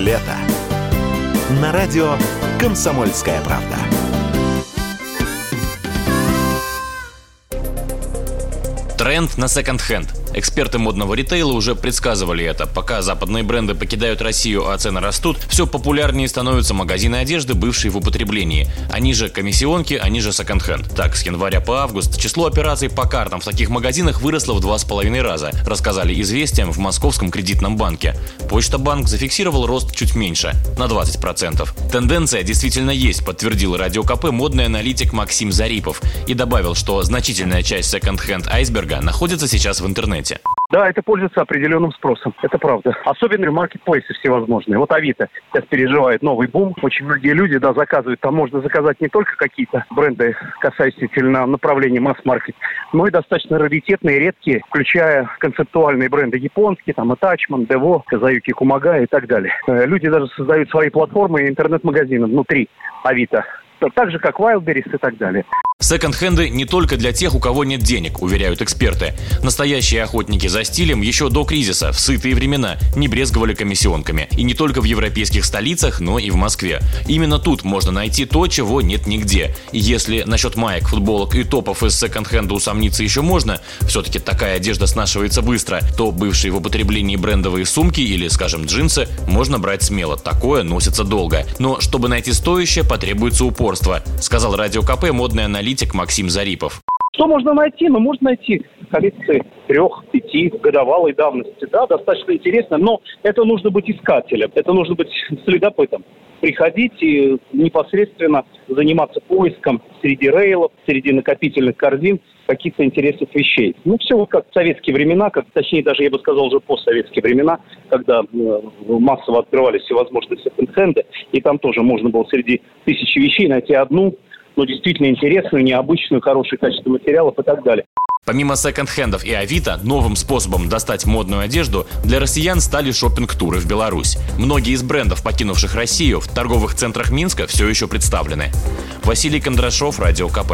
лето» 0.00 0.32
на 1.60 1.72
радио 1.72 2.14
«Комсомольская 2.58 3.40
правда». 3.42 3.76
Тренд 8.96 9.36
на 9.36 9.48
секонд-хенд. 9.48 10.19
Эксперты 10.32 10.78
модного 10.78 11.14
ритейла 11.14 11.52
уже 11.52 11.74
предсказывали 11.74 12.44
это. 12.44 12.66
Пока 12.66 13.02
западные 13.02 13.42
бренды 13.42 13.74
покидают 13.74 14.22
Россию, 14.22 14.70
а 14.70 14.78
цены 14.78 15.00
растут, 15.00 15.38
все 15.48 15.66
популярнее 15.66 16.28
становятся 16.28 16.72
магазины 16.72 17.16
одежды, 17.16 17.54
бывшие 17.54 17.90
в 17.90 17.96
употреблении. 17.96 18.70
Они 18.92 19.12
же 19.12 19.28
комиссионки, 19.28 19.94
они 19.94 20.20
же 20.20 20.32
секонд-хенд. 20.32 20.94
Так, 20.94 21.16
с 21.16 21.26
января 21.26 21.60
по 21.60 21.82
август 21.82 22.20
число 22.20 22.46
операций 22.46 22.88
по 22.88 23.08
картам 23.08 23.40
в 23.40 23.44
таких 23.44 23.70
магазинах 23.70 24.20
выросло 24.22 24.54
в 24.54 24.60
два 24.60 24.78
с 24.78 24.84
половиной 24.84 25.22
раза, 25.22 25.50
рассказали 25.66 26.18
известиям 26.20 26.70
в 26.72 26.78
Московском 26.78 27.30
кредитном 27.30 27.76
банке. 27.76 28.14
Почта 28.48 28.78
банк 28.78 29.08
зафиксировал 29.08 29.66
рост 29.66 29.94
чуть 29.96 30.14
меньше, 30.14 30.54
на 30.78 30.84
20%. 30.84 31.90
Тенденция 31.90 32.44
действительно 32.44 32.90
есть, 32.90 33.24
подтвердил 33.24 33.76
Радио 33.76 34.04
КП 34.04 34.30
модный 34.30 34.66
аналитик 34.66 35.12
Максим 35.12 35.50
Зарипов 35.50 36.00
и 36.28 36.34
добавил, 36.34 36.76
что 36.76 37.02
значительная 37.02 37.64
часть 37.64 37.90
секонд-хенд 37.90 38.46
айсберга 38.46 39.00
находится 39.00 39.48
сейчас 39.48 39.80
в 39.80 39.86
интернете 39.86 40.19
интернете. 40.20 40.40
Да, 40.70 40.88
это 40.88 41.02
пользуется 41.02 41.40
определенным 41.40 41.90
спросом. 41.92 42.32
Это 42.42 42.56
правда. 42.56 42.96
Особенно 43.04 43.50
маркетплейсы 43.50 44.14
всевозможные. 44.14 44.78
Вот 44.78 44.92
Авито 44.92 45.28
сейчас 45.52 45.64
переживает 45.68 46.22
новый 46.22 46.46
бум. 46.46 46.76
Очень 46.80 47.06
многие 47.06 47.32
люди, 47.32 47.58
да, 47.58 47.72
заказывают. 47.72 48.20
Там 48.20 48.36
можно 48.36 48.60
заказать 48.60 49.00
не 49.00 49.08
только 49.08 49.36
какие-то 49.36 49.84
бренды, 49.90 50.36
касающиеся 50.60 51.46
направления 51.46 51.98
масс-маркет, 51.98 52.54
но 52.92 53.06
и 53.06 53.10
достаточно 53.10 53.58
раритетные, 53.58 54.20
редкие, 54.20 54.62
включая 54.68 55.28
концептуальные 55.40 56.08
бренды 56.08 56.38
японские, 56.38 56.94
там, 56.94 57.10
Attachment, 57.10 57.66
Devo, 57.66 58.02
Казаюки 58.06 58.52
Кумага 58.52 59.00
и 59.00 59.06
так 59.06 59.26
далее. 59.26 59.52
Э, 59.66 59.86
люди 59.86 60.08
даже 60.08 60.28
создают 60.36 60.70
свои 60.70 60.88
платформы 60.90 61.42
и 61.42 61.48
интернет-магазины 61.48 62.26
внутри 62.26 62.68
Авито 63.02 63.44
так 63.94 64.10
же, 64.10 64.18
как 64.18 64.38
Wildberries 64.38 64.94
и 64.94 64.98
так 64.98 65.16
далее. 65.16 65.44
Секонд-хенды 65.82 66.50
не 66.50 66.66
только 66.66 66.98
для 66.98 67.12
тех, 67.14 67.34
у 67.34 67.40
кого 67.40 67.64
нет 67.64 67.80
денег, 67.80 68.20
уверяют 68.20 68.60
эксперты. 68.60 69.14
Настоящие 69.42 70.02
охотники 70.02 70.46
за 70.46 70.62
стилем 70.62 71.00
еще 71.00 71.30
до 71.30 71.44
кризиса, 71.44 71.90
в 71.90 71.98
сытые 71.98 72.34
времена, 72.34 72.76
не 72.94 73.08
брезговали 73.08 73.54
комиссионками. 73.54 74.28
И 74.32 74.42
не 74.42 74.52
только 74.52 74.82
в 74.82 74.84
европейских 74.84 75.46
столицах, 75.46 76.00
но 76.00 76.18
и 76.18 76.30
в 76.30 76.36
Москве. 76.36 76.82
Именно 77.08 77.38
тут 77.38 77.64
можно 77.64 77.92
найти 77.92 78.26
то, 78.26 78.46
чего 78.46 78.82
нет 78.82 79.06
нигде. 79.06 79.56
И 79.72 79.78
если 79.78 80.22
насчет 80.26 80.54
маек, 80.54 80.86
футболок 80.86 81.34
и 81.34 81.44
топов 81.44 81.82
из 81.82 81.98
секонд-хенда 81.98 82.52
усомниться 82.52 83.02
еще 83.02 83.22
можно, 83.22 83.58
все-таки 83.88 84.18
такая 84.18 84.56
одежда 84.56 84.86
снашивается 84.86 85.40
быстро, 85.40 85.80
то 85.96 86.12
бывшие 86.12 86.52
в 86.52 86.58
употреблении 86.58 87.16
брендовые 87.16 87.64
сумки 87.64 88.02
или, 88.02 88.28
скажем, 88.28 88.66
джинсы 88.66 89.08
можно 89.26 89.58
брать 89.58 89.82
смело. 89.82 90.18
Такое 90.18 90.62
носится 90.62 91.04
долго. 91.04 91.46
Но 91.58 91.80
чтобы 91.80 92.08
найти 92.08 92.34
стоящее, 92.34 92.84
потребуется 92.84 93.46
упорство, 93.46 94.04
сказал 94.20 94.54
Радио 94.56 94.82
КП 94.82 95.10
модный 95.10 95.46
аналитик 95.46 95.69
аналитик 95.70 95.94
Максим 95.94 96.28
Зарипов. 96.28 96.82
Что 97.14 97.26
можно 97.28 97.54
найти? 97.54 97.88
Ну, 97.88 98.00
можно 98.00 98.30
найти 98.30 98.64
коллекции 98.90 99.44
трех, 99.68 100.04
пяти 100.10 100.48
годовалой 100.48 101.12
давности. 101.12 101.66
Да, 101.70 101.86
достаточно 101.86 102.32
интересно, 102.32 102.76
но 102.76 103.00
это 103.22 103.44
нужно 103.44 103.70
быть 103.70 103.88
искателем, 103.88 104.50
это 104.54 104.72
нужно 104.72 104.96
быть 104.96 105.10
следопытом. 105.44 106.04
Приходить 106.40 107.00
и 107.02 107.36
непосредственно 107.52 108.44
заниматься 108.66 109.20
поиском 109.20 109.80
среди 110.00 110.28
рейлов, 110.28 110.72
среди 110.86 111.12
накопительных 111.12 111.76
корзин 111.76 112.20
каких-то 112.46 112.84
интересных 112.84 113.32
вещей. 113.32 113.76
Ну, 113.84 113.96
все 113.98 114.16
вот 114.16 114.30
как 114.30 114.50
в 114.50 114.54
советские 114.54 114.96
времена, 114.96 115.30
как, 115.30 115.44
точнее, 115.52 115.84
даже 115.84 116.02
я 116.02 116.10
бы 116.10 116.18
сказал, 116.18 116.46
уже 116.46 116.58
постсоветские 116.58 117.22
времена, 117.22 117.60
когда 117.90 118.22
э, 118.22 118.60
массово 118.88 119.40
открывались 119.40 119.82
всевозможные 119.82 120.38
секонд-хенды, 120.42 121.04
и 121.30 121.40
там 121.40 121.58
тоже 121.58 121.82
можно 121.82 122.08
было 122.08 122.24
среди 122.24 122.60
тысячи 122.84 123.18
вещей 123.18 123.46
найти 123.46 123.74
одну, 123.74 124.16
но 124.60 124.66
действительно 124.66 125.06
интересную, 125.06 125.64
необычную, 125.64 126.20
хорошее 126.20 126.58
качество 126.58 126.90
материалов 126.90 127.34
и 127.38 127.42
так 127.42 127.64
далее. 127.64 127.86
Помимо 128.26 128.56
секонд-хендов 128.56 129.24
и 129.24 129.32
Авито, 129.32 129.80
новым 129.82 130.16
способом 130.16 130.68
достать 130.68 131.06
модную 131.06 131.40
одежду 131.40 131.86
для 132.04 132.20
россиян 132.20 132.60
стали 132.60 132.90
шопинг-туры 132.92 133.58
в 133.58 133.66
Беларусь. 133.66 134.18
Многие 134.38 134.74
из 134.74 134.82
брендов, 134.82 135.22
покинувших 135.22 135.74
Россию, 135.74 136.20
в 136.20 136.28
торговых 136.28 136.74
центрах 136.74 137.10
Минска 137.10 137.46
все 137.46 137.66
еще 137.66 137.88
представлены. 137.88 138.50
Василий 139.02 139.40
Кондрашов, 139.40 139.98
Радио 139.98 140.28
КП. 140.28 140.52